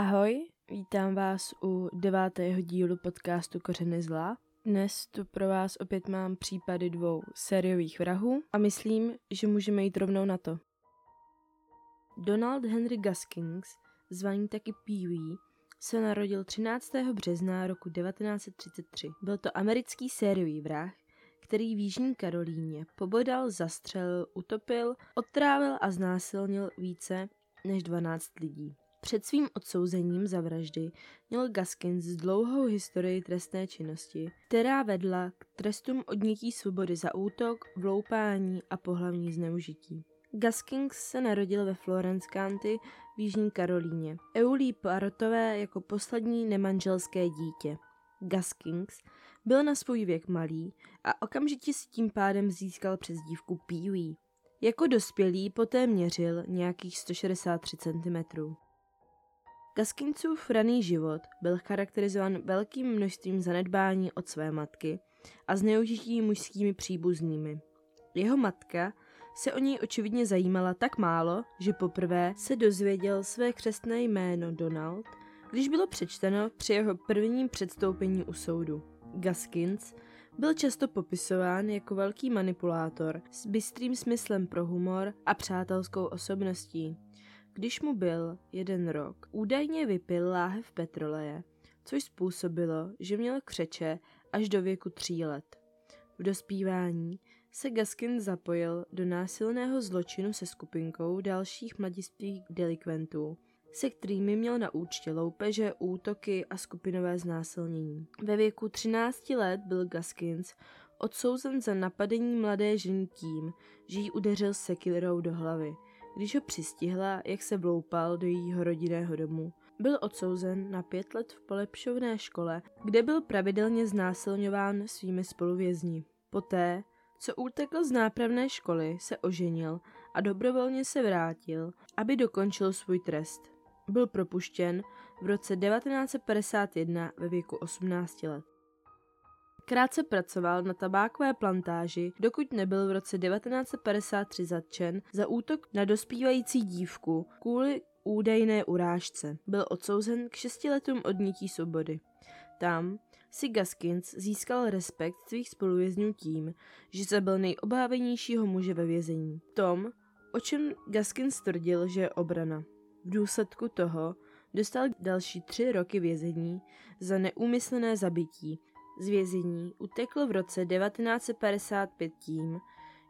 Ahoj, 0.00 0.48
vítám 0.70 1.14
vás 1.14 1.54
u 1.62 1.88
devátého 1.92 2.60
dílu 2.60 2.96
podcastu 2.96 3.60
Kořeny 3.60 4.02
zla. 4.02 4.36
Dnes 4.64 5.06
tu 5.06 5.24
pro 5.24 5.48
vás 5.48 5.76
opět 5.80 6.08
mám 6.08 6.36
případy 6.36 6.90
dvou 6.90 7.22
sériových 7.34 7.98
vrahů 7.98 8.42
a 8.52 8.58
myslím, 8.58 9.12
že 9.30 9.46
můžeme 9.46 9.84
jít 9.84 9.96
rovnou 9.96 10.24
na 10.24 10.38
to. 10.38 10.58
Donald 12.18 12.64
Henry 12.64 12.96
Gaskins, 12.96 13.66
zvaný 14.10 14.48
taky 14.48 14.72
Pee 14.86 15.36
se 15.80 16.00
narodil 16.00 16.44
13. 16.44 16.92
března 17.12 17.66
roku 17.66 17.90
1933. 17.90 19.08
Byl 19.22 19.38
to 19.38 19.56
americký 19.58 20.08
sériový 20.08 20.60
vrah, 20.60 20.92
který 21.40 21.76
v 21.76 21.78
Jižní 21.78 22.14
Karolíně 22.14 22.86
pobodal, 22.94 23.50
zastřelil, 23.50 24.26
utopil, 24.34 24.94
odtrávil 25.14 25.76
a 25.80 25.90
znásilnil 25.90 26.70
více 26.78 27.28
než 27.64 27.82
12 27.82 28.40
lidí. 28.40 28.76
Před 29.00 29.26
svým 29.26 29.48
odsouzením 29.54 30.26
za 30.26 30.40
vraždy 30.40 30.90
měl 31.30 31.48
Gaskins 31.48 32.04
dlouhou 32.04 32.64
historii 32.64 33.22
trestné 33.22 33.66
činnosti, 33.66 34.32
která 34.48 34.82
vedla 34.82 35.30
k 35.38 35.46
trestům 35.56 36.04
odnětí 36.06 36.52
svobody 36.52 36.96
za 36.96 37.14
útok, 37.14 37.64
vloupání 37.76 38.62
a 38.70 38.76
pohlavní 38.76 39.32
zneužití. 39.32 40.04
Gaskins 40.32 40.92
se 40.92 41.20
narodil 41.20 41.64
ve 41.64 41.74
Florence 41.74 42.28
County 42.32 42.78
v 43.16 43.20
Jižní 43.20 43.50
Karolíně. 43.50 44.16
Eulí 44.36 44.72
Parotové 44.72 45.58
jako 45.58 45.80
poslední 45.80 46.44
nemanželské 46.44 47.28
dítě. 47.28 47.76
Gaskins 48.20 48.98
byl 49.44 49.64
na 49.64 49.74
svůj 49.74 50.04
věk 50.04 50.28
malý 50.28 50.74
a 51.04 51.22
okamžitě 51.22 51.72
s 51.72 51.86
tím 51.86 52.10
pádem 52.10 52.50
získal 52.50 52.96
přezdívku 52.96 53.60
Pee 53.66 54.14
Jako 54.60 54.86
dospělý 54.86 55.50
poté 55.50 55.86
měřil 55.86 56.44
nějakých 56.48 56.98
163 56.98 57.76
cm. 57.76 58.16
Gaskincův 59.76 60.50
raný 60.50 60.82
život 60.82 61.22
byl 61.42 61.58
charakterizován 61.58 62.38
velkým 62.44 62.86
množstvím 62.86 63.40
zanedbání 63.40 64.12
od 64.12 64.28
své 64.28 64.52
matky 64.52 65.00
a 65.48 65.56
zneužití 65.56 66.22
mužskými 66.22 66.72
příbuznými. 66.72 67.60
Jeho 68.14 68.36
matka 68.36 68.92
se 69.34 69.52
o 69.52 69.58
něj 69.58 69.78
očividně 69.82 70.26
zajímala 70.26 70.74
tak 70.74 70.98
málo, 70.98 71.42
že 71.60 71.72
poprvé 71.72 72.34
se 72.36 72.56
dozvěděl 72.56 73.24
své 73.24 73.52
křestné 73.52 74.02
jméno 74.02 74.52
Donald, 74.52 75.06
když 75.50 75.68
bylo 75.68 75.86
přečteno 75.86 76.50
při 76.56 76.72
jeho 76.72 76.94
prvním 77.06 77.48
předstoupení 77.48 78.24
u 78.24 78.32
soudu. 78.32 78.82
Gaskins 79.14 79.94
byl 80.38 80.54
často 80.54 80.88
popisován 80.88 81.70
jako 81.70 81.94
velký 81.94 82.30
manipulátor 82.30 83.22
s 83.30 83.46
bystrým 83.46 83.96
smyslem 83.96 84.46
pro 84.46 84.66
humor 84.66 85.14
a 85.26 85.34
přátelskou 85.34 86.04
osobností. 86.04 86.96
Když 87.52 87.80
mu 87.80 87.94
byl 87.94 88.38
jeden 88.52 88.88
rok, 88.88 89.28
údajně 89.32 89.86
vypil 89.86 90.28
láhev 90.28 90.72
petroleje, 90.72 91.42
což 91.84 92.04
způsobilo, 92.04 92.90
že 93.00 93.16
měl 93.16 93.40
křeče 93.44 93.98
až 94.32 94.48
do 94.48 94.62
věku 94.62 94.90
tří 94.90 95.24
let. 95.24 95.56
V 96.18 96.22
dospívání 96.22 97.20
se 97.52 97.70
Gaskin 97.70 98.20
zapojil 98.20 98.84
do 98.92 99.04
násilného 99.04 99.82
zločinu 99.82 100.32
se 100.32 100.46
skupinkou 100.46 101.20
dalších 101.20 101.78
mladistvých 101.78 102.42
delikventů, 102.50 103.38
se 103.72 103.90
kterými 103.90 104.36
měl 104.36 104.58
na 104.58 104.74
účtě 104.74 105.12
loupeže, 105.12 105.74
útoky 105.78 106.44
a 106.44 106.56
skupinové 106.56 107.18
znásilnění. 107.18 108.06
Ve 108.22 108.36
věku 108.36 108.68
13 108.68 109.30
let 109.30 109.60
byl 109.66 109.86
Gaskins 109.86 110.54
odsouzen 110.98 111.60
za 111.60 111.74
napadení 111.74 112.36
mladé 112.36 112.78
ženy 112.78 113.06
tím, 113.06 113.52
že 113.86 114.00
jí 114.00 114.10
udeřil 114.10 114.54
sekirou 114.54 115.20
do 115.20 115.34
hlavy– 115.34 115.74
když 116.16 116.34
ho 116.34 116.40
přistihla, 116.40 117.22
jak 117.24 117.42
se 117.42 117.56
vloupal 117.56 118.16
do 118.16 118.26
jejího 118.26 118.64
rodinného 118.64 119.16
domu, 119.16 119.52
byl 119.78 119.98
odsouzen 120.00 120.70
na 120.70 120.82
pět 120.82 121.14
let 121.14 121.32
v 121.32 121.40
polepšovné 121.40 122.18
škole, 122.18 122.62
kde 122.84 123.02
byl 123.02 123.20
pravidelně 123.20 123.86
znásilňován 123.86 124.82
svými 124.86 125.24
spoluvězni. 125.24 126.04
Poté, 126.30 126.82
co 127.18 127.34
utekl 127.34 127.84
z 127.84 127.92
nápravné 127.92 128.48
školy, 128.48 128.96
se 129.00 129.18
oženil 129.18 129.80
a 130.14 130.20
dobrovolně 130.20 130.84
se 130.84 131.02
vrátil, 131.02 131.70
aby 131.96 132.16
dokončil 132.16 132.72
svůj 132.72 133.00
trest. 133.00 133.42
Byl 133.88 134.06
propuštěn 134.06 134.82
v 135.22 135.26
roce 135.26 135.56
1951 135.56 137.12
ve 137.18 137.28
věku 137.28 137.56
18 137.56 138.22
let. 138.22 138.49
Krátce 139.70 140.02
pracoval 140.02 140.62
na 140.62 140.74
tabákové 140.74 141.34
plantáži, 141.34 142.12
dokud 142.20 142.52
nebyl 142.52 142.88
v 142.88 142.92
roce 142.92 143.18
1953 143.18 144.44
zatčen 144.44 145.02
za 145.12 145.26
útok 145.26 145.68
na 145.74 145.84
dospívající 145.84 146.60
dívku 146.60 147.26
kvůli 147.40 147.82
údajné 148.04 148.64
urážce. 148.64 149.38
Byl 149.46 149.64
odsouzen 149.70 150.28
k 150.28 150.36
šesti 150.36 150.70
letům 150.70 151.00
odnětí 151.04 151.48
svobody. 151.48 152.00
Tam 152.60 152.98
si 153.30 153.48
Gaskins 153.48 154.14
získal 154.16 154.70
respekt 154.70 155.16
svých 155.28 155.48
spoluvězňů 155.48 156.12
tím, 156.12 156.54
že 156.90 157.04
zabil 157.04 157.38
nejobávenějšího 157.38 158.46
muže 158.46 158.74
ve 158.74 158.86
vězení. 158.86 159.40
Tom, 159.54 159.90
o 160.32 160.40
čem 160.40 160.72
Gaskins 160.86 161.40
tvrdil, 161.40 161.88
že 161.88 162.00
je 162.00 162.10
obrana. 162.10 162.64
V 163.04 163.10
důsledku 163.10 163.68
toho 163.68 164.16
dostal 164.54 164.88
další 165.00 165.40
tři 165.40 165.72
roky 165.72 166.00
vězení 166.00 166.60
za 167.00 167.18
neúmyslné 167.18 167.96
zabití 167.96 168.60
z 169.00 169.08
vězení 169.08 169.72
utekl 169.78 170.26
v 170.26 170.30
roce 170.30 170.66
1955 170.66 172.12
tím, 172.18 172.60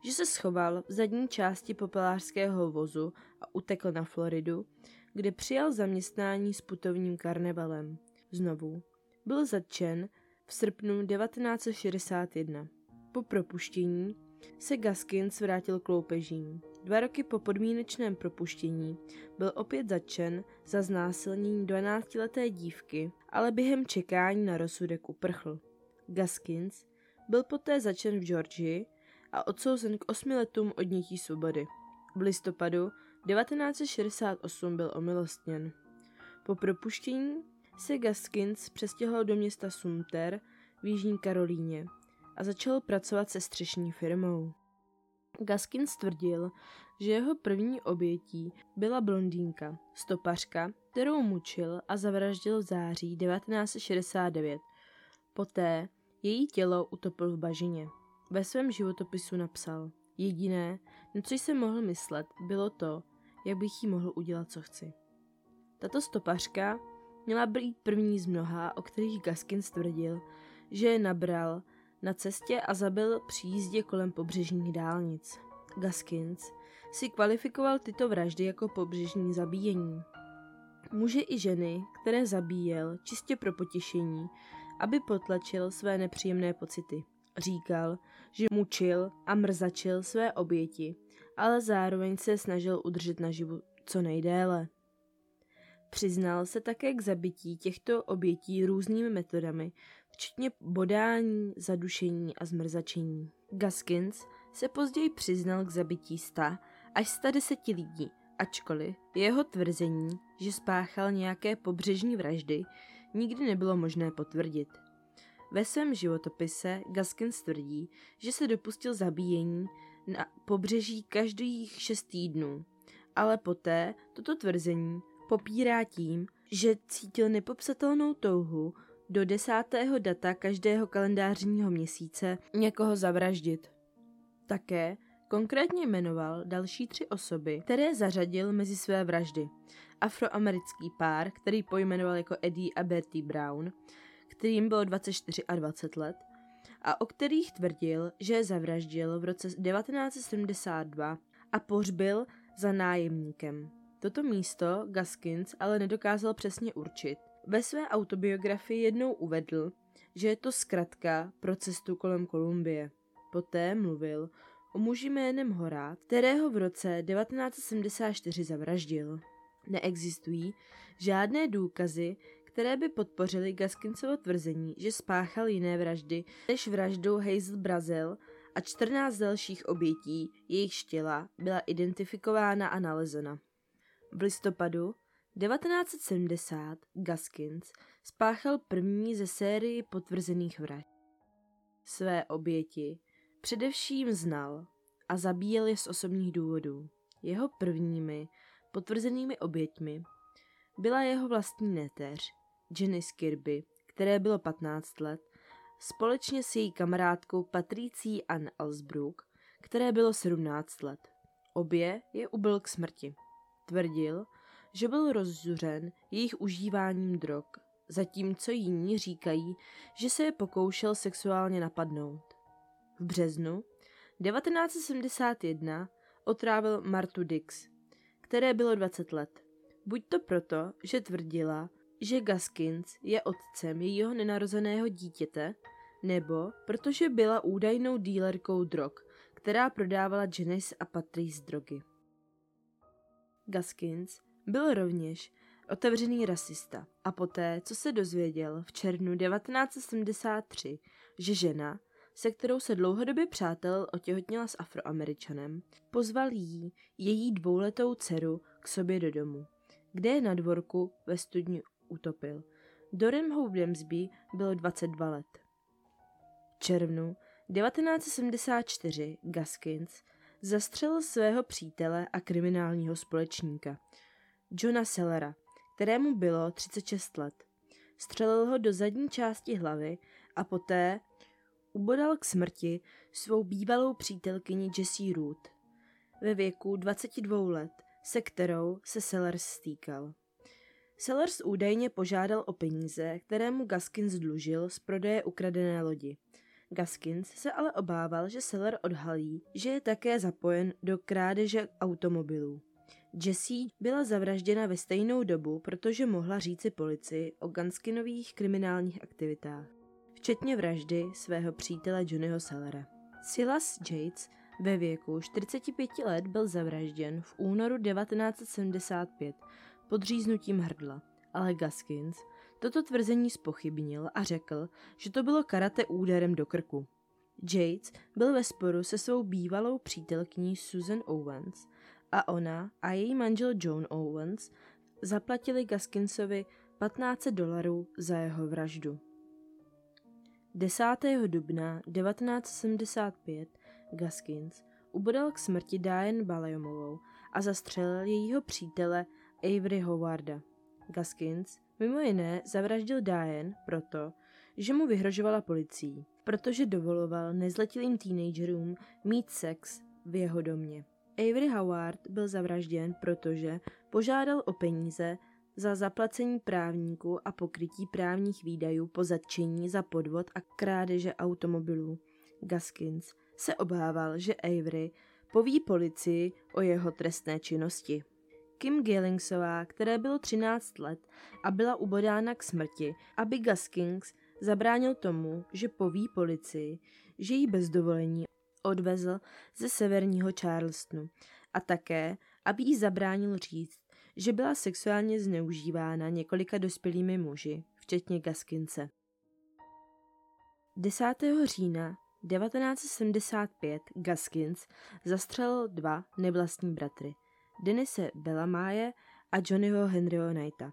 že 0.05 0.13
se 0.13 0.27
schoval 0.27 0.83
v 0.89 0.93
zadní 0.93 1.29
části 1.29 1.75
popelářského 1.75 2.71
vozu 2.71 3.13
a 3.41 3.55
utekl 3.55 3.93
na 3.93 4.05
Floridu, 4.05 4.67
kde 5.15 5.33
přijal 5.33 5.73
zaměstnání 5.73 6.55
s 6.55 6.61
putovním 6.61 7.17
karnevalem. 7.17 7.99
Znovu 8.31 8.83
byl 9.27 9.47
zatčen 9.47 10.09
v 10.47 10.55
srpnu 10.55 11.07
1961. 11.07 12.69
Po 13.13 13.23
propuštění 13.23 14.17
se 14.59 14.77
Gaskins 14.77 15.41
vrátil 15.41 15.81
k 15.81 15.89
loupežím. 15.89 16.61
Dva 16.85 17.01
roky 17.01 17.23
po 17.23 17.39
podmínečném 17.39 18.17
propuštění 18.17 18.97
byl 19.39 19.53
opět 19.55 19.89
zatčen 19.89 20.45
za 20.67 20.83
znásilnění 20.83 21.67
12-leté 21.67 22.51
dívky, 22.51 23.13
ale 23.29 23.53
během 23.53 23.87
čekání 23.87 24.45
na 24.45 24.59
rozsudek 24.59 25.09
uprchl. 25.09 25.59
Gaskins 26.13 26.87
byl 27.29 27.45
poté 27.45 27.81
začen 27.81 28.19
v 28.19 28.25
Georgii 28.25 28.87
a 29.33 29.47
odsouzen 29.47 29.99
k 29.99 30.05
osmi 30.11 30.37
letům 30.37 30.73
odnětí 30.77 31.19
svobody. 31.19 31.67
V 32.17 32.21
listopadu 32.21 32.91
1968 33.27 34.77
byl 34.77 34.93
omilostněn. 34.95 35.73
Po 36.47 36.55
propuštění 36.55 37.45
se 37.79 37.99
Gaskins 37.99 38.71
přestěhoval 38.71 39.25
do 39.25 39.37
města 39.37 39.71
Sumter 39.71 40.41
v 40.83 40.87
Jižní 40.87 41.19
Karolíně 41.19 41.87
a 42.37 42.45
začal 42.45 42.81
pracovat 42.81 43.31
se 43.31 43.41
střešní 43.41 43.93
firmou. 43.93 44.53
Gaskins 45.41 45.97
tvrdil, 45.97 46.51
že 47.01 47.13
jeho 47.13 47.35
první 47.35 47.81
obětí 47.81 48.53
byla 48.77 49.01
blondýnka, 49.01 49.79
stopařka, 49.95 50.71
kterou 50.91 51.23
mučil 51.23 51.81
a 51.89 51.97
zavraždil 51.97 52.59
v 52.59 52.63
září 52.63 53.17
1969. 53.17 54.61
Poté 55.35 55.89
její 56.23 56.47
tělo 56.47 56.85
utopil 56.85 57.37
v 57.37 57.39
bažině. 57.39 57.89
Ve 58.31 58.45
svém 58.45 58.71
životopisu 58.71 59.37
napsal, 59.37 59.91
jediné, 60.19 60.79
na 61.15 61.21
co 61.23 61.35
jsem 61.35 61.59
mohl 61.59 61.83
myslet, 61.83 62.27
bylo 62.47 62.71
to, 62.71 63.03
jak 63.47 63.59
bych 63.59 63.83
jí 63.83 63.89
mohl 63.89 64.13
udělat, 64.17 64.51
co 64.51 64.63
chci. 64.63 64.93
Tato 65.79 66.01
stopařka 66.01 66.79
měla 67.27 67.47
být 67.47 67.77
první 67.83 68.19
z 68.19 68.27
mnoha, 68.27 68.77
o 68.77 68.83
kterých 68.83 69.23
Gaskins 69.23 69.71
tvrdil, 69.71 70.21
že 70.71 70.89
je 70.89 70.99
nabral 70.99 71.63
na 72.03 72.15
cestě 72.15 72.61
a 72.61 72.75
zabil 72.75 73.21
při 73.21 73.47
jízdě 73.47 73.83
kolem 73.83 74.13
pobřežních 74.13 74.73
dálnic. 74.73 75.41
Gaskins 75.77 76.53
si 76.93 77.09
kvalifikoval 77.09 77.79
tyto 77.79 78.09
vraždy 78.09 78.45
jako 78.45 78.69
pobřežní 78.69 79.35
zabíjení. 79.35 80.03
Muže 80.93 81.21
i 81.29 81.39
ženy, 81.39 81.85
které 82.03 82.27
zabíjel 82.27 82.99
čistě 83.05 83.37
pro 83.37 83.53
potěšení, 83.53 84.27
aby 84.81 85.01
potlačil 85.01 85.71
své 85.71 85.99
nepříjemné 85.99 86.55
pocity. 86.55 87.05
Říkal, 87.39 87.99
že 88.33 88.47
mučil 88.53 89.11
a 89.27 89.35
mrzačil 89.35 90.03
své 90.03 90.33
oběti, 90.33 90.97
ale 91.37 91.61
zároveň 91.61 92.17
se 92.17 92.39
snažil 92.39 92.83
udržet 92.85 93.21
naživu 93.21 93.61
co 93.87 94.03
nejdéle. 94.03 94.69
Přiznal 95.91 96.47
se 96.47 96.61
také 96.61 96.95
k 96.95 97.01
zabití 97.01 97.57
těchto 97.57 98.03
obětí 98.03 98.67
různými 98.67 99.11
metodami, 99.11 99.73
včetně 100.11 100.51
bodání, 100.61 101.55
zadušení 101.57 102.37
a 102.37 102.45
zmrzačení. 102.45 103.31
Gaskins 103.51 104.25
se 104.53 104.69
později 104.69 105.11
přiznal 105.11 105.65
k 105.65 105.71
zabití 105.71 106.19
100 106.19 106.43
až 106.95 107.09
110 107.09 107.59
lidí, 107.69 108.11
ačkoliv 108.39 108.97
jeho 109.15 109.45
tvrzení, 109.45 110.19
že 110.41 110.53
spáchal 110.53 111.13
nějaké 111.13 111.57
pobřežní 111.57 112.17
vraždy, 112.17 112.63
nikdy 113.15 113.47
nebylo 113.47 113.77
možné 113.77 114.11
potvrdit. 114.11 114.69
Ve 115.53 115.65
svém 115.65 115.95
životopise 115.95 116.83
Gaskins 116.91 117.43
tvrdí, 117.43 117.91
že 118.19 118.33
se 118.33 118.49
dopustil 118.49 118.95
zabíjení 118.95 119.67
na 120.07 120.27
pobřeží 120.45 121.03
každých 121.03 121.73
šest 121.83 122.03
týdnů, 122.03 122.65
ale 123.17 123.39
poté 123.39 123.95
toto 124.13 124.37
tvrzení 124.37 125.01
popírá 125.29 125.85
tím, 125.85 126.27
že 126.53 126.77
cítil 126.89 127.29
nepopsatelnou 127.29 128.15
touhu 128.15 128.75
do 129.11 129.25
desátého 129.25 129.99
data 129.99 130.35
každého 130.35 130.87
kalendářního 130.87 131.71
měsíce 131.71 132.39
někoho 132.55 132.97
zavraždit. 132.97 133.73
Také 134.47 134.97
konkrétně 135.31 135.87
jmenoval 135.87 136.43
další 136.45 136.87
tři 136.87 137.07
osoby, 137.07 137.61
které 137.61 137.95
zařadil 137.95 138.53
mezi 138.53 138.77
své 138.77 139.05
vraždy. 139.05 139.49
Afroamerický 140.01 140.91
pár, 140.99 141.31
který 141.31 141.63
pojmenoval 141.63 142.15
jako 142.17 142.37
Eddie 142.43 142.71
a 142.77 142.83
Bertie 142.83 143.25
Brown, 143.25 143.73
kterým 144.29 144.69
bylo 144.69 144.85
24 144.85 145.45
a 145.45 145.55
20 145.55 145.97
let, 145.97 146.17
a 146.83 147.01
o 147.01 147.07
kterých 147.07 147.53
tvrdil, 147.53 148.13
že 148.21 148.35
je 148.35 148.45
zavraždil 148.45 149.21
v 149.21 149.25
roce 149.25 149.49
1972 149.49 151.19
a 151.53 151.61
pohřbil 151.61 152.27
za 152.59 152.73
nájemníkem. 152.73 153.71
Toto 153.99 154.23
místo 154.23 154.87
Gaskins 154.91 155.55
ale 155.61 155.79
nedokázal 155.79 156.35
přesně 156.35 156.75
určit. 156.75 157.19
Ve 157.47 157.63
své 157.63 157.89
autobiografii 157.89 158.83
jednou 158.83 159.13
uvedl, 159.13 159.73
že 160.15 160.29
je 160.29 160.37
to 160.37 160.53
zkratka 160.53 161.33
pro 161.41 161.57
cestu 161.57 161.97
kolem 161.97 162.27
Kolumbie. 162.27 162.91
Poté 163.33 163.75
mluvil 163.75 164.31
o 164.73 164.79
muži 164.79 165.11
jménem 165.11 165.51
Horát, 165.51 165.99
kterého 166.07 166.51
v 166.51 166.57
roce 166.57 167.03
1974 167.07 168.45
zavraždil. 168.45 169.21
Neexistují 169.69 170.55
žádné 170.99 171.49
důkazy, 171.49 172.17
které 172.45 172.77
by 172.77 172.89
podpořily 172.89 173.53
Gaskinsovo 173.53 174.17
tvrzení, 174.17 174.75
že 174.79 174.93
spáchal 174.93 175.49
jiné 175.49 175.79
vraždy 175.79 176.25
než 176.49 176.69
vraždu 176.69 177.17
Hazel 177.19 177.57
Brazil 177.57 178.17
a 178.55 178.61
14 178.61 179.17
dalších 179.17 179.69
obětí, 179.69 180.31
jejich 180.49 180.83
těla 180.83 181.29
byla 181.39 181.59
identifikována 181.59 182.69
a 182.69 182.79
nalezena. 182.81 183.39
V 184.13 184.23
listopadu 184.23 184.95
1970 185.41 186.79
Gaskins 186.95 187.73
spáchal 188.03 188.59
první 188.59 189.17
ze 189.17 189.27
sérii 189.27 189.83
potvrzených 189.83 190.61
vražd. 190.61 190.89
Své 191.85 192.25
oběti 192.25 192.99
především 193.41 194.13
znal 194.13 194.67
a 195.09 195.17
zabíjel 195.17 195.67
je 195.67 195.77
z 195.77 195.87
osobních 195.87 196.33
důvodů. 196.33 196.89
Jeho 197.23 197.49
prvními 197.49 198.29
potvrzenými 198.73 199.39
oběťmi 199.39 200.03
byla 200.79 201.03
jeho 201.03 201.29
vlastní 201.29 201.75
neteř, 201.75 202.21
Jenny 202.81 203.03
Skirby, 203.03 203.63
které 203.87 204.19
bylo 204.19 204.39
15 204.39 205.01
let, 205.01 205.21
společně 205.79 206.43
s 206.43 206.57
její 206.57 206.73
kamarádkou 206.73 207.43
Patricí 207.43 208.25
Ann 208.25 208.51
Alsbrook, 208.59 209.29
které 209.61 209.93
bylo 209.93 210.13
17 210.13 210.83
let. 210.83 211.01
Obě 211.55 212.03
je 212.13 212.29
ubil 212.29 212.61
k 212.61 212.69
smrti. 212.69 213.15
Tvrdil, 213.67 214.27
že 214.73 214.89
byl 214.89 215.13
rozzuřen 215.13 215.93
jejich 216.11 216.41
užíváním 216.41 217.19
drog, 217.19 217.45
zatímco 217.89 218.51
jiní 218.51 218.99
říkají, 218.99 219.57
že 219.95 220.11
se 220.11 220.23
je 220.23 220.33
pokoušel 220.33 220.95
sexuálně 220.95 221.61
napadnout. 221.61 222.30
V 223.01 223.05
březnu 223.05 223.65
1971 224.23 225.89
otrávil 226.25 226.83
Martu 226.83 227.25
Dix, 227.25 227.69
které 228.21 228.55
bylo 228.55 228.75
20 228.75 229.13
let. 229.13 229.45
Buď 229.87 230.05
to 230.09 230.21
proto, 230.21 230.73
že 230.83 231.01
tvrdila, 231.01 231.71
že 232.01 232.21
Gaskins 232.21 232.97
je 233.03 233.23
otcem 233.23 233.83
jejího 233.83 234.15
nenarozeného 234.15 234.89
dítěte, 234.89 235.55
nebo 236.03 236.53
protože 236.67 237.09
byla 237.09 237.45
údajnou 237.45 237.97
dílerkou 237.97 238.65
drog, 238.65 238.93
která 239.35 239.71
prodávala 239.71 240.27
Janice 240.39 240.77
a 240.81 240.85
Patrice 240.85 241.43
drogy. 241.43 241.83
Gaskins 243.47 244.21
byl 244.47 244.75
rovněž 244.75 245.33
otevřený 245.71 246.27
rasista 246.27 246.87
a 247.05 247.13
poté, 247.13 247.61
co 247.65 247.75
se 247.75 247.93
dozvěděl 247.93 248.63
v 248.63 248.73
červnu 248.73 249.17
1973, 249.17 250.79
že 251.19 251.35
žena, 251.35 251.81
se 252.15 252.31
kterou 252.31 252.61
se 252.61 252.75
dlouhodobě 252.75 253.27
přátel 253.27 253.87
otěhotněla 253.93 254.47
s 254.47 254.57
afroameričanem, 254.59 255.63
pozval 255.91 256.33
jí, 256.33 256.73
její 256.99 257.33
dvouletou 257.33 257.95
dceru, 257.95 258.41
k 258.61 258.69
sobě 258.69 259.01
do 259.01 259.11
domu, 259.11 259.47
kde 259.93 260.11
je 260.11 260.21
na 260.21 260.35
dvorku 260.35 260.93
ve 261.07 261.19
studni 261.19 261.63
utopil. 261.89 262.43
Dorem 262.93 263.31
Houdemsby 263.31 264.09
bylo 264.35 264.55
22 264.55 265.11
let. 265.11 265.27
V 266.57 266.59
červnu 266.59 267.17
1974 267.55 269.19
Gaskins 269.23 270.03
zastřelil 270.43 271.03
svého 271.03 271.43
přítele 271.43 272.09
a 272.13 272.21
kriminálního 272.21 272.97
společníka, 272.97 273.79
Johna 274.51 274.85
Sellera, 274.85 275.35
kterému 275.75 276.15
bylo 276.15 276.51
36 276.51 277.19
let. 277.19 277.45
Střelil 277.99 278.47
ho 278.47 278.59
do 278.59 278.73
zadní 278.73 279.09
části 279.09 279.55
hlavy 279.55 279.99
a 280.37 280.45
poté 280.45 281.01
ubodal 281.73 282.17
k 282.17 282.25
smrti 282.25 282.81
svou 283.13 283.45
bývalou 283.45 283.95
přítelkyni 283.95 284.71
Jessie 284.79 285.15
Root 285.15 285.49
ve 286.23 286.35
věku 286.35 286.77
22 286.77 287.39
let, 287.39 287.73
se 288.05 288.21
kterou 288.21 288.79
se 288.85 289.01
Sellers 289.01 289.43
stýkal. 289.43 290.13
Sellers 290.99 291.41
údajně 291.45 291.91
požádal 291.91 292.45
o 292.47 292.53
peníze, 292.53 293.19
které 293.19 293.51
mu 293.51 293.65
Gaskins 293.65 294.13
dlužil 294.15 294.69
z 294.69 294.79
prodeje 294.79 295.25
ukradené 295.25 295.83
lodi. 295.83 296.17
Gaskins 296.71 297.29
se 297.29 297.53
ale 297.53 297.73
obával, 297.73 298.29
že 298.29 298.41
Seller 298.41 298.79
odhalí, 298.83 299.43
že 299.55 299.71
je 299.71 299.81
také 299.81 300.21
zapojen 300.21 300.75
do 300.83 300.99
krádeže 300.99 301.69
automobilů. 301.81 302.61
Jessie 303.25 303.71
byla 303.81 304.05
zavražděna 304.05 304.67
ve 304.67 304.77
stejnou 304.77 305.23
dobu, 305.23 305.59
protože 305.59 306.07
mohla 306.07 306.39
říci 306.39 306.71
policii 306.71 307.33
o 307.39 307.49
Gaskinových 307.49 308.35
kriminálních 308.35 309.03
aktivitách, 309.03 309.80
včetně 310.21 310.57
vraždy 310.57 311.11
svého 311.15 311.53
přítele 311.53 312.05
Johnnyho 312.07 312.41
Sellera. 312.41 312.87
Silas 313.23 313.79
Yates 313.91 314.31
ve 314.61 314.77
věku 314.77 315.21
45 315.21 315.91
let 316.05 316.27
byl 316.27 316.49
zavražděn 316.49 317.21
v 317.21 317.35
únoru 317.39 317.79
1975 317.79 319.37
podříznutím 319.89 320.59
hrdla, 320.59 321.03
ale 321.35 321.55
Gaskins 321.55 322.17
toto 322.59 322.83
tvrzení 322.83 323.31
spochybnil 323.31 324.09
a 324.15 324.23
řekl, 324.23 324.69
že 324.97 325.11
to 325.11 325.23
bylo 325.23 325.45
karate 325.45 325.87
úderem 325.87 326.35
do 326.35 326.47
krku. 326.47 326.87
Yates 327.55 327.93
byl 328.17 328.33
ve 328.33 328.45
sporu 328.45 328.83
se 328.83 328.99
svou 328.99 329.23
bývalou 329.23 329.79
přítelkyní 329.79 330.57
Susan 330.57 331.03
Owens 331.07 331.67
a 332.13 332.29
ona 332.29 332.71
a 332.83 332.93
její 332.93 333.15
manžel 333.15 333.53
John 333.55 333.87
Owens 333.89 334.51
zaplatili 335.03 335.65
Gaskinsovi 335.65 336.47
15 336.79 337.29
dolarů 337.29 337.87
za 337.99 338.17
jeho 338.17 338.47
vraždu. 338.47 339.10
10. 340.55 340.85
dubna 341.27 341.83
1975 341.93 343.49
Gaskins 343.93 344.63
ubodal 344.93 345.33
k 345.33 345.39
smrti 345.39 345.79
Diane 345.79 346.25
Balajomovou 346.25 346.99
a 347.33 347.43
zastřelil 347.43 348.01
jejího 348.01 348.43
přítele 348.43 349.07
Avery 349.45 349.81
Howarda. 349.81 350.41
Gaskins 350.89 351.59
mimo 351.79 352.01
jiné 352.01 352.43
zavraždil 352.45 353.01
Diane 353.01 353.55
proto, 353.67 354.13
že 354.57 354.75
mu 354.75 354.87
vyhrožovala 354.87 355.41
policií, 355.41 356.07
protože 356.25 356.67
dovoloval 356.67 357.33
nezletilým 357.33 357.99
teenagerům 357.99 358.75
mít 359.05 359.31
sex 359.31 359.81
v 360.07 360.17
jeho 360.17 360.43
domě. 360.43 360.85
Avery 361.19 361.49
Howard 361.49 362.01
byl 362.09 362.29
zavražděn, 362.29 362.95
protože 363.01 363.61
požádal 363.91 364.43
o 364.47 364.53
peníze 364.53 365.19
za 365.57 365.75
zaplacení 365.75 366.39
právníků 366.41 367.29
a 367.29 367.33
pokrytí 367.33 367.87
právních 367.87 368.45
výdajů 368.45 368.87
po 368.87 369.05
zatčení 369.05 369.69
za 369.69 369.83
podvod 369.83 370.27
a 370.35 370.41
krádeže 370.57 371.15
automobilů. 371.15 371.99
Gaskins 372.41 373.13
se 373.37 373.55
obával, 373.55 374.19
že 374.19 374.35
Avery 374.35 374.91
poví 375.33 375.61
policii 375.61 376.33
o 376.55 376.61
jeho 376.61 376.91
trestné 376.91 377.41
činnosti. 377.41 378.05
Kim 378.59 378.83
Gillingsová, 378.83 379.65
které 379.65 379.99
bylo 379.99 380.19
13 380.19 380.79
let 380.79 381.09
a 381.45 381.51
byla 381.51 381.77
ubodána 381.77 382.35
k 382.35 382.43
smrti, 382.43 382.95
aby 383.17 383.39
Gaskins 383.39 384.13
zabránil 384.41 384.95
tomu, 384.95 385.45
že 385.53 385.69
poví 385.69 386.09
policii, 386.15 386.79
že 387.19 387.35
jí 387.35 387.47
bez 387.47 387.69
dovolení 387.69 388.25
odvezl 388.63 389.21
ze 389.57 389.69
severního 389.69 390.31
Charlestonu 390.41 391.09
a 391.53 391.61
také, 391.61 392.17
aby 392.45 392.63
jí 392.63 392.77
zabránil 392.77 393.39
říct, 393.39 393.80
že 394.21 394.33
byla 394.33 394.55
sexuálně 394.55 395.21
zneužívána 395.21 396.09
několika 396.09 396.59
dospělými 396.59 397.19
muži, 397.19 397.65
včetně 397.75 398.21
Gaskince. 398.21 398.91
10. 400.77 401.15
října 401.45 401.97
1975 402.29 403.83
Gaskins 403.95 404.67
zastřelil 405.05 405.69
dva 405.69 406.05
nevlastní 406.19 406.75
bratry, 406.75 407.13
Denise 407.65 408.11
Belamáje 408.15 408.93
a 409.33 409.37
Johnnyho 409.47 409.87
Henryho 409.87 410.31
Knighta. 410.31 410.73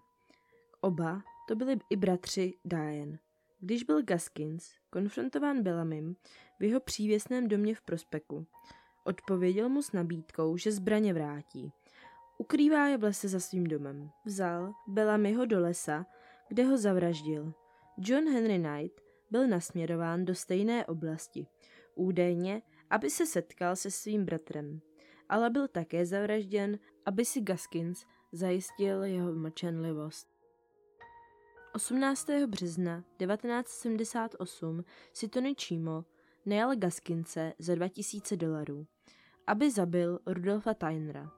Oba 0.80 1.22
to 1.48 1.56
byli 1.56 1.78
i 1.90 1.96
bratři 1.96 2.54
Diane. 2.64 3.18
Když 3.60 3.82
byl 3.84 4.02
Gaskins 4.02 4.70
konfrontován 4.90 5.62
Bellamim 5.62 6.16
v 6.60 6.64
jeho 6.64 6.80
přívěsném 6.80 7.48
domě 7.48 7.74
v 7.74 7.82
Prospeku, 7.82 8.46
odpověděl 9.04 9.68
mu 9.68 9.82
s 9.82 9.92
nabídkou, 9.92 10.56
že 10.56 10.72
zbraně 10.72 11.14
vrátí. 11.14 11.72
Ukrývá 12.38 12.86
je 12.86 12.98
v 12.98 13.02
lese 13.02 13.28
za 13.28 13.40
svým 13.40 13.66
domem. 13.66 14.10
Vzal 14.24 14.72
Bellamyho 14.86 15.46
do 15.46 15.60
lesa, 15.60 16.06
kde 16.48 16.64
ho 16.64 16.78
zavraždil. 16.78 17.52
John 17.98 18.32
Henry 18.32 18.58
Knight 18.58 19.00
byl 19.30 19.48
nasměrován 19.48 20.24
do 20.24 20.34
stejné 20.34 20.86
oblasti, 20.86 21.46
údajně, 21.94 22.62
aby 22.90 23.10
se 23.10 23.26
setkal 23.26 23.76
se 23.76 23.90
svým 23.90 24.24
bratrem, 24.24 24.80
ale 25.28 25.50
byl 25.50 25.68
také 25.68 26.06
zavražděn, 26.06 26.78
aby 27.06 27.24
si 27.24 27.40
Gaskins 27.40 28.04
zajistil 28.32 29.02
jeho 29.02 29.32
mlčenlivost. 29.32 30.28
18. 31.74 32.28
března 32.46 33.04
1978 33.18 34.84
si 35.12 35.28
Tony 35.28 35.54
Chimo 35.54 36.04
najal 36.46 36.76
Gaskince 36.76 37.52
za 37.58 37.74
2000 37.74 38.36
dolarů, 38.36 38.86
aby 39.46 39.70
zabil 39.70 40.18
Rudolfa 40.26 40.74
Tynera. 40.74 41.37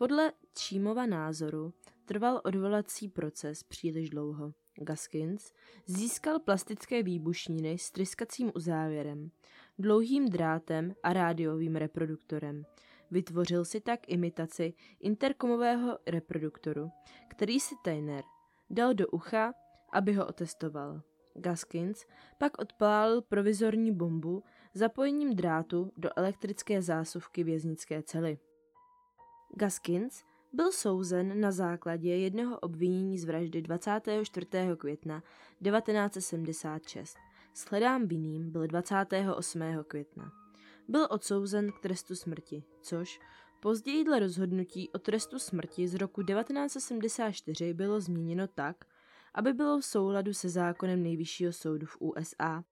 Podle 0.00 0.32
Čímova 0.54 1.06
názoru 1.06 1.74
trval 2.04 2.40
odvolací 2.44 3.08
proces 3.08 3.62
příliš 3.62 4.10
dlouho. 4.10 4.52
Gaskins 4.74 5.52
získal 5.86 6.38
plastické 6.38 7.02
výbušniny 7.02 7.78
s 7.78 7.90
tryskacím 7.90 8.52
uzávěrem, 8.54 9.30
dlouhým 9.78 10.28
drátem 10.28 10.94
a 11.02 11.12
rádiovým 11.12 11.76
reproduktorem. 11.76 12.64
Vytvořil 13.10 13.64
si 13.64 13.80
tak 13.80 14.00
imitaci 14.08 14.74
interkomového 15.00 15.98
reproduktoru, 16.06 16.90
který 17.28 17.60
si 17.60 17.74
Tyner 17.84 18.24
dal 18.70 18.94
do 18.94 19.08
ucha, 19.08 19.52
aby 19.92 20.12
ho 20.12 20.26
otestoval. 20.26 21.02
Gaskins 21.34 22.06
pak 22.38 22.58
odpálil 22.58 23.22
provizorní 23.22 23.94
bombu 23.94 24.42
zapojením 24.74 25.36
drátu 25.36 25.92
do 25.96 26.10
elektrické 26.16 26.82
zásuvky 26.82 27.44
věznické 27.44 28.02
cely. 28.02 28.38
Gaskins 29.56 30.24
byl 30.52 30.72
souzen 30.72 31.40
na 31.40 31.52
základě 31.52 32.16
jednoho 32.16 32.58
obvinění 32.58 33.18
z 33.18 33.24
vraždy 33.24 33.62
24. 33.62 34.46
května 34.76 35.22
1976. 35.64 37.16
Shledán 37.54 38.06
vinným 38.06 38.50
byl 38.50 38.66
28. 38.66 39.62
května. 39.88 40.32
Byl 40.88 41.06
odsouzen 41.10 41.72
k 41.72 41.78
trestu 41.78 42.16
smrti, 42.16 42.64
což 42.82 43.20
později 43.60 44.04
dle 44.04 44.20
rozhodnutí 44.20 44.90
o 44.90 44.98
trestu 44.98 45.38
smrti 45.38 45.88
z 45.88 45.94
roku 45.94 46.22
1974 46.22 47.74
bylo 47.74 48.00
změněno 48.00 48.46
tak, 48.46 48.84
aby 49.34 49.52
bylo 49.52 49.80
v 49.80 49.84
souladu 49.84 50.34
se 50.34 50.48
zákonem 50.48 51.02
nejvyššího 51.02 51.52
soudu 51.52 51.86
v 51.86 51.96
USA. 52.00 52.64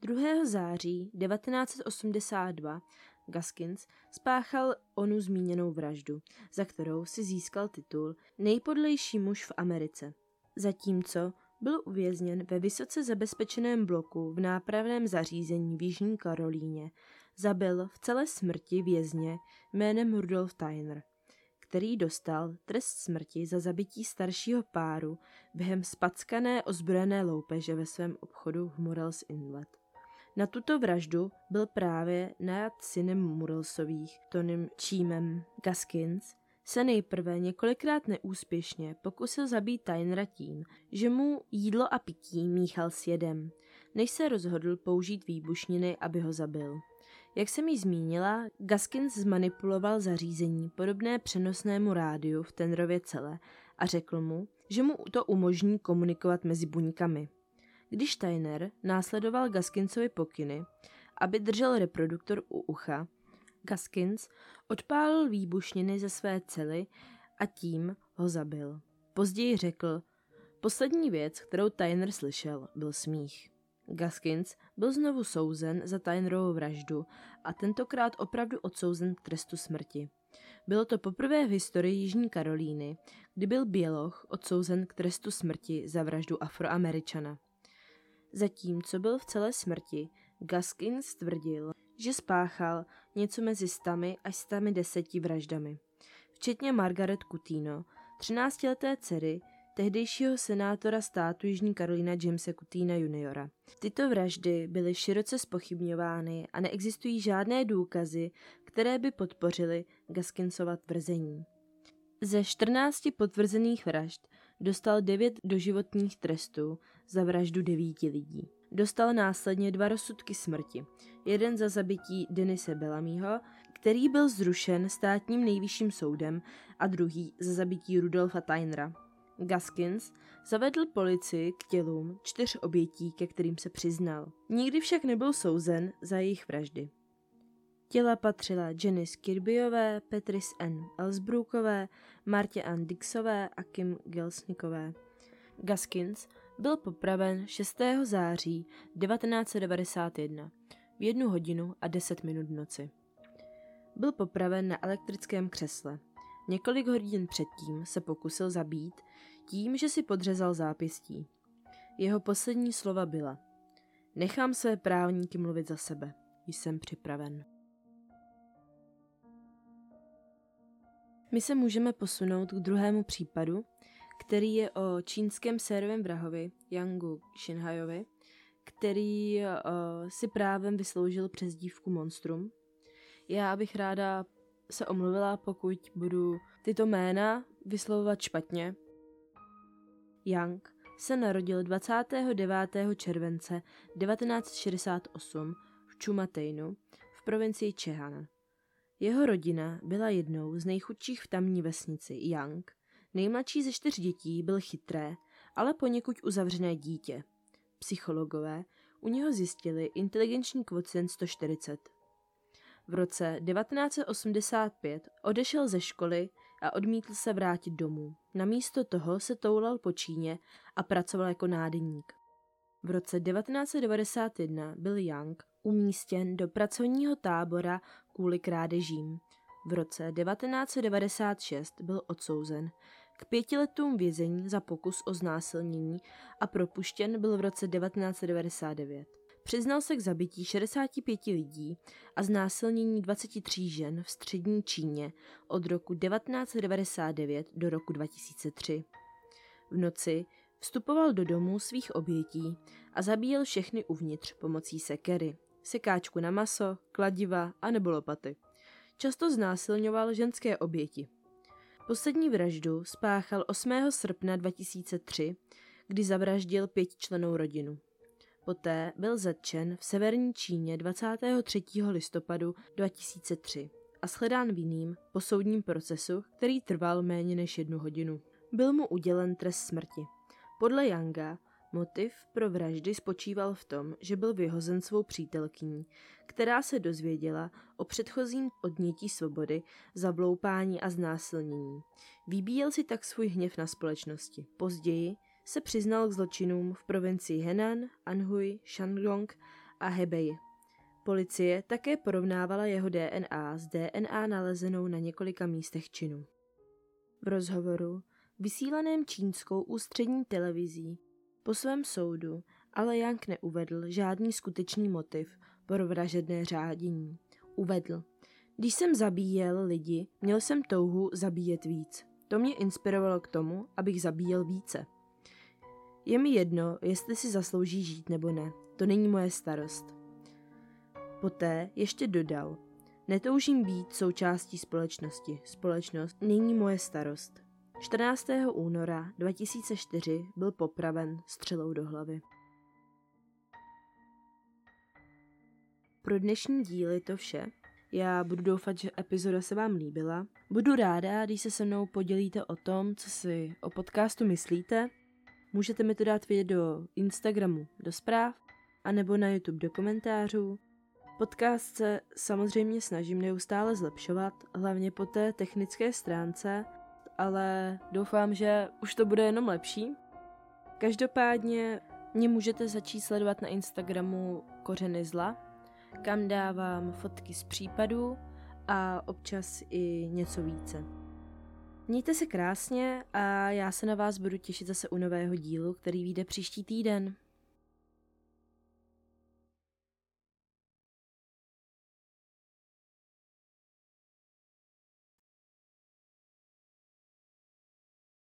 2. 0.00 0.44
září 0.44 1.10
1982 1.18 2.80
Gaskins 3.26 3.86
spáchal 4.10 4.74
onu 4.94 5.20
zmíněnou 5.20 5.72
vraždu, 5.72 6.22
za 6.52 6.64
kterou 6.64 7.04
si 7.04 7.24
získal 7.24 7.68
titul 7.68 8.16
nejpodlejší 8.38 9.18
muž 9.18 9.44
v 9.44 9.52
Americe. 9.56 10.14
Zatímco 10.56 11.32
byl 11.60 11.82
uvězněn 11.84 12.44
ve 12.44 12.58
vysoce 12.58 13.04
zabezpečeném 13.04 13.86
bloku 13.86 14.32
v 14.32 14.40
nápravném 14.40 15.06
zařízení 15.06 15.76
v 15.76 15.82
Jižní 15.82 16.18
Karolíně, 16.18 16.90
zabil 17.36 17.88
v 17.88 17.98
celé 17.98 18.26
smrti 18.26 18.82
vězně 18.82 19.38
jménem 19.72 20.14
Rudolf 20.14 20.54
Tyner, 20.54 21.02
který 21.60 21.96
dostal 21.96 22.56
trest 22.64 22.98
smrti 22.98 23.46
za 23.46 23.60
zabití 23.60 24.04
staršího 24.04 24.62
páru 24.62 25.18
během 25.54 25.84
spackané 25.84 26.62
ozbrojené 26.62 27.22
loupeže 27.22 27.74
ve 27.74 27.86
svém 27.86 28.16
obchodu 28.20 28.68
v 28.68 28.78
Morels 28.78 29.24
Inlet. 29.28 29.83
Na 30.36 30.46
tuto 30.46 30.78
vraždu 30.78 31.30
byl 31.50 31.66
právě 31.66 32.34
najat 32.40 32.72
synem 32.80 33.22
Murelsových, 33.22 34.18
Tonym 34.28 34.68
Čímem 34.76 35.44
Gaskins, 35.64 36.34
se 36.64 36.84
nejprve 36.84 37.38
několikrát 37.38 38.08
neúspěšně 38.08 38.96
pokusil 39.02 39.46
zabít 39.46 39.82
Tynera 39.82 40.24
tím, 40.24 40.64
že 40.92 41.10
mu 41.10 41.42
jídlo 41.52 41.94
a 41.94 41.98
pití 41.98 42.48
míchal 42.48 42.90
s 42.90 43.06
jedem, 43.06 43.50
než 43.94 44.10
se 44.10 44.28
rozhodl 44.28 44.76
použít 44.76 45.26
výbušniny, 45.26 45.96
aby 45.96 46.20
ho 46.20 46.32
zabil. 46.32 46.80
Jak 47.36 47.48
jsem 47.48 47.68
ji 47.68 47.78
zmínila, 47.78 48.44
Gaskins 48.58 49.18
zmanipuloval 49.18 50.00
zařízení 50.00 50.70
podobné 50.70 51.18
přenosnému 51.18 51.94
rádiu 51.94 52.42
v 52.42 52.52
Tenrově 52.52 53.00
celé 53.00 53.38
a 53.78 53.86
řekl 53.86 54.20
mu, 54.20 54.48
že 54.68 54.82
mu 54.82 54.96
to 55.10 55.24
umožní 55.24 55.78
komunikovat 55.78 56.44
mezi 56.44 56.66
buňkami. 56.66 57.28
Když 57.88 58.16
Tyner 58.16 58.70
následoval 58.82 59.48
Gaskinsovi 59.48 60.08
pokyny, 60.08 60.62
aby 61.20 61.40
držel 61.40 61.78
reproduktor 61.78 62.42
u 62.48 62.60
ucha, 62.60 63.08
Gaskins 63.62 64.28
odpálil 64.68 65.28
výbušniny 65.28 65.98
ze 65.98 66.08
své 66.08 66.40
cely 66.46 66.86
a 67.38 67.46
tím 67.46 67.96
ho 68.14 68.28
zabil. 68.28 68.80
Později 69.14 69.56
řekl, 69.56 70.02
poslední 70.60 71.10
věc, 71.10 71.40
kterou 71.40 71.68
Tyner 71.68 72.10
slyšel, 72.10 72.68
byl 72.74 72.92
smích. 72.92 73.50
Gaskins 73.86 74.56
byl 74.76 74.92
znovu 74.92 75.24
souzen 75.24 75.82
za 75.84 75.98
Tynerovou 75.98 76.52
vraždu 76.52 77.06
a 77.44 77.52
tentokrát 77.52 78.12
opravdu 78.18 78.58
odsouzen 78.58 79.14
k 79.14 79.20
trestu 79.20 79.56
smrti. 79.56 80.08
Bylo 80.66 80.84
to 80.84 80.98
poprvé 80.98 81.46
v 81.46 81.50
historii 81.50 81.94
Jižní 81.94 82.30
Karolíny, 82.30 82.96
kdy 83.34 83.46
byl 83.46 83.66
Běloch 83.66 84.26
odsouzen 84.28 84.86
k 84.86 84.94
trestu 84.94 85.30
smrti 85.30 85.88
za 85.88 86.02
vraždu 86.02 86.42
Afroameričana. 86.42 87.38
Zatímco 88.36 88.98
byl 88.98 89.18
v 89.18 89.24
celé 89.24 89.52
smrti, 89.52 90.08
Gaskins 90.38 91.14
tvrdil, 91.14 91.72
že 91.96 92.12
spáchal 92.12 92.84
něco 93.16 93.42
mezi 93.42 93.68
stami 93.68 94.16
až 94.24 94.36
stami 94.36 94.72
deseti 94.72 95.20
vraždami, 95.20 95.78
včetně 96.32 96.72
Margaret 96.72 97.20
Cutino, 97.30 97.84
13-leté 98.20 98.96
dcery 99.00 99.40
tehdejšího 99.76 100.38
senátora 100.38 101.00
státu 101.00 101.46
Jižní 101.46 101.74
Karolina 101.74 102.12
Jamesa 102.22 102.52
Cutina 102.52 102.96
juniora. 102.96 103.50
Tyto 103.80 104.08
vraždy 104.08 104.66
byly 104.66 104.94
široce 104.94 105.38
spochybňovány 105.38 106.48
a 106.52 106.60
neexistují 106.60 107.20
žádné 107.20 107.64
důkazy, 107.64 108.30
které 108.64 108.98
by 108.98 109.10
podpořily 109.10 109.84
Gaskinsova 110.08 110.76
tvrzení. 110.76 111.44
Ze 112.20 112.44
14 112.44 113.02
potvrzených 113.16 113.86
vražd 113.86 114.28
dostal 114.64 115.00
9 115.00 115.40
doživotních 115.44 116.16
trestů 116.16 116.78
za 117.08 117.24
vraždu 117.24 117.62
devíti 117.62 118.08
lidí. 118.08 118.48
Dostal 118.72 119.14
následně 119.14 119.72
dva 119.72 119.88
rozsudky 119.88 120.34
smrti. 120.34 120.84
Jeden 121.24 121.56
za 121.56 121.68
zabití 121.68 122.26
Denise 122.30 122.74
Bellamyho, 122.74 123.40
který 123.72 124.08
byl 124.08 124.28
zrušen 124.28 124.88
státním 124.88 125.44
nejvyšším 125.44 125.90
soudem, 125.90 126.42
a 126.78 126.86
druhý 126.86 127.34
za 127.40 127.52
zabití 127.52 128.00
Rudolfa 128.00 128.40
Tynera. 128.40 128.92
Gaskins 129.38 130.12
zavedl 130.46 130.86
policii 130.86 131.52
k 131.52 131.68
tělům 131.70 132.18
čtyř 132.22 132.56
obětí, 132.62 133.12
ke 133.12 133.26
kterým 133.26 133.58
se 133.58 133.70
přiznal. 133.70 134.32
Nikdy 134.48 134.80
však 134.80 135.04
nebyl 135.04 135.32
souzen 135.32 135.92
za 136.02 136.18
jejich 136.18 136.48
vraždy. 136.48 136.90
Těla 137.88 138.16
patřila 138.16 138.68
Jenny 138.84 139.06
Skirbyové, 139.06 140.00
Petris 140.00 140.54
N. 140.58 140.86
Elsbrookové, 140.98 141.88
Martě 142.26 142.62
Ann 142.62 142.86
Dixové 142.86 143.48
a 143.48 143.62
Kim 143.62 143.98
Gelsnikové. 144.04 144.92
Gaskins 145.56 146.28
byl 146.58 146.76
popraven 146.76 147.46
6. 147.46 147.80
září 148.02 148.66
1991 149.00 150.50
v 150.98 151.02
jednu 151.02 151.28
hodinu 151.28 151.74
a 151.80 151.88
10 151.88 152.24
minut 152.24 152.46
v 152.46 152.52
noci. 152.52 152.90
Byl 153.96 154.12
popraven 154.12 154.68
na 154.68 154.84
elektrickém 154.84 155.48
křesle. 155.48 155.98
Několik 156.48 156.86
hodin 156.86 157.26
předtím 157.26 157.86
se 157.86 158.00
pokusil 158.00 158.50
zabít 158.50 158.94
tím, 159.46 159.76
že 159.76 159.88
si 159.88 160.02
podřezal 160.02 160.54
zápěstí. 160.54 161.26
Jeho 161.98 162.20
poslední 162.20 162.72
slova 162.72 163.06
byla 163.06 163.38
Nechám 164.16 164.54
své 164.54 164.76
právníky 164.76 165.38
mluvit 165.38 165.68
za 165.68 165.76
sebe. 165.76 166.14
Jsem 166.46 166.78
připraven. 166.78 167.53
My 171.34 171.40
se 171.40 171.54
můžeme 171.54 171.92
posunout 171.92 172.52
k 172.52 172.54
druhému 172.54 173.02
případu, 173.02 173.64
který 174.26 174.54
je 174.54 174.70
o 174.70 175.02
čínském 175.02 175.58
sérovém 175.58 176.02
vrahovi 176.02 176.50
Yangu 176.70 177.20
Shinhajovi, 177.44 178.06
který 178.64 179.40
uh, 179.40 180.08
si 180.08 180.28
právem 180.28 180.76
vysloužil 180.76 181.28
přes 181.28 181.54
dívku 181.54 181.90
Monstrum. 181.90 182.50
Já 183.28 183.56
bych 183.56 183.76
ráda 183.76 184.24
se 184.70 184.86
omluvila, 184.86 185.36
pokud 185.36 185.78
budu 185.94 186.38
tyto 186.64 186.86
jména 186.86 187.44
vyslovovat 187.66 188.20
špatně. 188.20 188.74
Yang 190.24 190.68
se 190.98 191.16
narodil 191.16 191.62
29. 191.62 192.70
července 192.96 193.62
1968 193.98 195.54
v 195.86 196.04
Chumatejnu 196.04 196.76
v 197.14 197.24
provincii 197.24 197.72
Čehan. 197.72 198.26
Jeho 199.00 199.26
rodina 199.26 199.80
byla 199.82 200.08
jednou 200.08 200.58
z 200.58 200.64
nejchudších 200.64 201.22
v 201.22 201.28
tamní 201.28 201.62
vesnici 201.62 202.14
Yang. 202.14 202.70
Nejmladší 203.14 203.62
ze 203.62 203.72
čtyř 203.72 204.00
dětí 204.00 204.42
byl 204.42 204.60
chytré, 204.60 205.14
ale 205.56 205.74
poněkud 205.74 206.16
uzavřené 206.22 206.76
dítě. 206.76 207.24
Psychologové 207.78 208.64
u 209.00 209.08
něho 209.08 209.32
zjistili 209.32 209.84
inteligenční 209.94 210.64
kvocient 210.64 211.08
140. 211.08 211.88
V 212.88 212.94
roce 212.94 213.40
1985 213.46 215.08
odešel 215.22 215.68
ze 215.68 215.80
školy 215.80 216.28
a 216.62 216.72
odmítl 216.72 217.14
se 217.14 217.32
vrátit 217.32 217.70
domů. 217.70 218.14
Namísto 218.34 218.84
toho 218.84 219.20
se 219.20 219.36
toulal 219.36 219.78
po 219.78 219.92
Číně 219.92 220.38
a 220.76 220.82
pracoval 220.82 221.28
jako 221.28 221.46
nádeník. 221.46 222.12
V 222.82 222.90
roce 222.90 223.20
1991 223.20 224.74
byl 224.76 224.98
Young 224.98 225.53
umístěn 225.64 226.36
do 226.36 226.48
pracovního 226.48 227.16
tábora 227.16 227.80
kvůli 228.14 228.38
krádežím. 228.38 229.18
V 229.66 229.72
roce 229.72 230.12
1996 230.16 231.74
byl 231.80 232.02
odsouzen 232.06 232.70
k 233.18 233.24
pěti 233.24 233.58
letům 233.58 233.96
vězení 233.96 234.48
za 234.48 234.60
pokus 234.60 235.02
o 235.06 235.14
znásilnění 235.14 235.98
a 236.40 236.46
propuštěn 236.46 237.20
byl 237.20 237.36
v 237.36 237.40
roce 237.40 237.68
1999. 237.68 239.08
Přiznal 239.44 239.80
se 239.80 239.96
k 239.96 240.00
zabití 240.00 240.44
65 240.44 241.26
lidí 241.26 241.76
a 242.16 242.22
znásilnění 242.22 243.02
23 243.02 243.68
žen 243.68 244.02
v 244.02 244.10
střední 244.10 244.62
Číně 244.62 245.12
od 245.48 245.66
roku 245.66 245.94
1999 245.94 247.46
do 247.56 247.70
roku 247.70 247.92
2003. 247.92 248.84
V 249.70 249.76
noci 249.76 250.26
vstupoval 250.58 251.12
do 251.12 251.24
domů 251.24 251.58
svých 251.58 251.94
obětí 251.94 252.56
a 252.94 253.02
zabíjel 253.02 253.44
všechny 253.44 253.84
uvnitř 253.84 254.32
pomocí 254.32 254.78
sekery, 254.78 255.36
sekáčku 255.64 256.20
na 256.20 256.30
maso, 256.30 256.78
kladiva 256.92 257.52
a 257.62 257.70
nebo 257.70 257.90
lopaty. 257.90 258.36
Často 258.98 259.30
znásilňoval 259.30 260.14
ženské 260.14 260.58
oběti. 260.58 261.08
Poslední 261.86 262.30
vraždu 262.30 262.84
spáchal 262.84 263.44
8. 263.46 263.90
srpna 263.90 264.36
2003, 264.36 265.36
kdy 265.88 266.04
zavraždil 266.04 266.68
pětičlenou 266.68 267.36
rodinu. 267.36 267.78
Poté 268.44 268.92
byl 268.96 269.16
zatčen 269.18 269.76
v 269.80 269.84
severní 269.84 270.34
Číně 270.34 270.76
23. 270.76 271.64
listopadu 271.90 272.54
2003 272.76 273.70
a 274.02 274.06
shledán 274.06 274.52
vinným 274.52 274.96
po 275.12 275.20
soudním 275.20 275.62
procesu, 275.62 276.22
který 276.36 276.60
trval 276.60 277.02
méně 277.02 277.36
než 277.36 277.58
jednu 277.58 277.78
hodinu. 277.78 278.20
Byl 278.52 278.72
mu 278.72 278.86
udělen 278.86 279.36
trest 279.36 279.66
smrti. 279.66 280.02
Podle 280.60 280.86
Yanga 280.86 281.38
motiv 281.74 282.12
pro 282.32 282.50
vraždy 282.50 282.94
spočíval 282.94 283.54
v 283.54 283.64
tom, 283.64 283.96
že 284.00 284.16
byl 284.16 284.34
vyhozen 284.34 284.80
svou 284.80 285.02
přítelkyní, 285.02 285.86
která 286.26 286.62
se 286.62 286.78
dozvěděla 286.78 287.50
o 287.76 287.84
předchozím 287.84 288.50
odnětí 288.62 289.08
svobody, 289.08 289.62
zabloupání 289.94 290.80
a 290.80 290.90
znásilnění. 290.90 291.80
Vybíjel 292.26 292.70
si 292.70 292.84
tak 292.84 293.04
svůj 293.04 293.26
hněv 293.26 293.58
na 293.58 293.66
společnosti. 293.66 294.46
Později 294.56 295.16
se 295.44 295.60
přiznal 295.60 296.08
k 296.08 296.12
zločinům 296.12 296.74
v 296.74 296.84
provincii 296.84 297.40
Henan, 297.40 297.78
Anhui, 298.06 298.60
Shandong 298.76 299.38
a 299.80 299.88
Hebei. 299.88 300.36
Policie 301.04 301.62
také 301.66 301.96
porovnávala 301.96 302.66
jeho 302.66 302.88
DNA 302.88 303.58
s 303.58 303.66
DNA 303.66 304.26
nalezenou 304.26 304.88
na 304.88 304.98
několika 304.98 305.46
místech 305.46 305.90
činu. 305.90 306.26
V 307.22 307.28
rozhovoru, 307.28 308.02
vysílaném 308.38 309.06
čínskou 309.06 309.62
ústřední 309.62 310.24
televizí, 310.24 310.98
po 311.44 311.54
svém 311.54 311.84
soudu 311.84 312.42
ale 312.74 312.98
Yang 312.98 313.26
neuvedl 313.28 313.82
žádný 313.86 314.32
skutečný 314.32 314.88
motiv 314.88 315.28
pro 315.66 315.88
vražedné 315.88 316.44
řádění. 316.44 317.18
Uvedl, 317.56 318.02
když 318.56 318.74
jsem 318.74 318.94
zabíjel 318.94 319.64
lidi, 319.64 320.06
měl 320.20 320.40
jsem 320.40 320.62
touhu 320.62 321.10
zabíjet 321.12 321.64
víc. 321.64 322.06
To 322.28 322.38
mě 322.38 322.54
inspirovalo 322.54 323.20
k 323.20 323.28
tomu, 323.28 323.66
abych 323.76 324.02
zabíjel 324.02 324.44
více. 324.44 324.86
Je 326.04 326.18
mi 326.18 326.30
jedno, 326.30 326.78
jestli 326.82 327.16
si 327.16 327.30
zaslouží 327.30 327.82
žít 327.82 328.08
nebo 328.08 328.32
ne. 328.32 328.52
To 328.76 328.86
není 328.86 329.08
moje 329.08 329.30
starost. 329.30 329.94
Poté 331.20 331.70
ještě 331.76 332.06
dodal, 332.06 332.56
netoužím 333.08 333.62
být 333.62 333.92
součástí 333.92 334.58
společnosti. 334.58 335.40
Společnost 335.44 336.16
není 336.20 336.54
moje 336.54 336.78
starost. 336.78 337.43
14. 337.84 338.26
února 338.52 339.12
2004 339.18 340.26
byl 340.36 340.52
popraven 340.52 341.20
střelou 341.26 341.72
do 341.72 341.84
hlavy. 341.84 342.20
Pro 346.02 346.18
dnešní 346.18 346.62
díl 346.62 346.90
je 346.90 347.00
to 347.00 347.16
vše. 347.16 347.46
Já 347.92 348.24
budu 348.24 348.42
doufat, 348.42 348.78
že 348.78 348.90
epizoda 348.98 349.42
se 349.42 349.54
vám 349.54 349.74
líbila. 349.74 350.26
Budu 350.50 350.74
ráda, 350.74 351.26
když 351.26 351.42
se 351.42 351.50
se 351.50 351.64
mnou 351.64 351.86
podělíte 351.86 352.44
o 352.44 352.56
tom, 352.56 352.96
co 352.96 353.10
si 353.10 353.56
o 353.60 353.70
podcastu 353.70 354.24
myslíte 354.24 354.88
Můžete 355.52 355.82
mi 355.82 355.94
to 355.94 356.04
dát 356.04 356.28
vědět 356.28 356.54
do 356.54 356.86
Instagramu, 356.96 357.66
do 357.78 357.92
zpráv, 357.92 358.34
anebo 358.84 359.16
na 359.16 359.28
YouTube 359.28 359.58
do 359.58 359.70
komentářů. 359.70 360.58
Podcast 361.18 361.76
se 361.76 362.00
samozřejmě 362.16 362.80
snažím 362.80 363.22
neustále 363.22 363.76
zlepšovat, 363.76 364.34
hlavně 364.54 364.90
po 364.90 365.06
té 365.06 365.32
technické 365.32 365.92
stránce, 365.92 366.64
ale 367.18 367.78
doufám, 367.92 368.34
že 368.34 368.68
už 368.82 368.94
to 368.94 369.06
bude 369.06 369.22
jenom 369.22 369.48
lepší. 369.48 369.96
Každopádně 370.78 371.80
mě 372.14 372.28
můžete 372.28 372.68
začít 372.68 373.00
sledovat 373.00 373.42
na 373.42 373.48
Instagramu 373.48 374.44
Kořeny 374.62 375.04
zla, 375.04 375.36
kam 376.02 376.28
dávám 376.28 376.92
fotky 376.92 377.34
z 377.34 377.44
případů 377.44 378.18
a 378.68 379.08
občas 379.08 379.62
i 379.70 380.08
něco 380.12 380.42
více. 380.42 380.84
Mějte 381.88 382.14
se 382.14 382.26
krásně 382.26 383.04
a 383.12 383.50
já 383.50 383.72
se 383.72 383.86
na 383.86 383.94
vás 383.94 384.18
budu 384.18 384.38
těšit 384.38 384.66
zase 384.66 384.88
u 384.88 384.96
nového 384.96 385.34
dílu, 385.34 385.72
který 385.72 386.04
vyjde 386.04 386.24
příští 386.24 386.64
týden. 386.64 387.14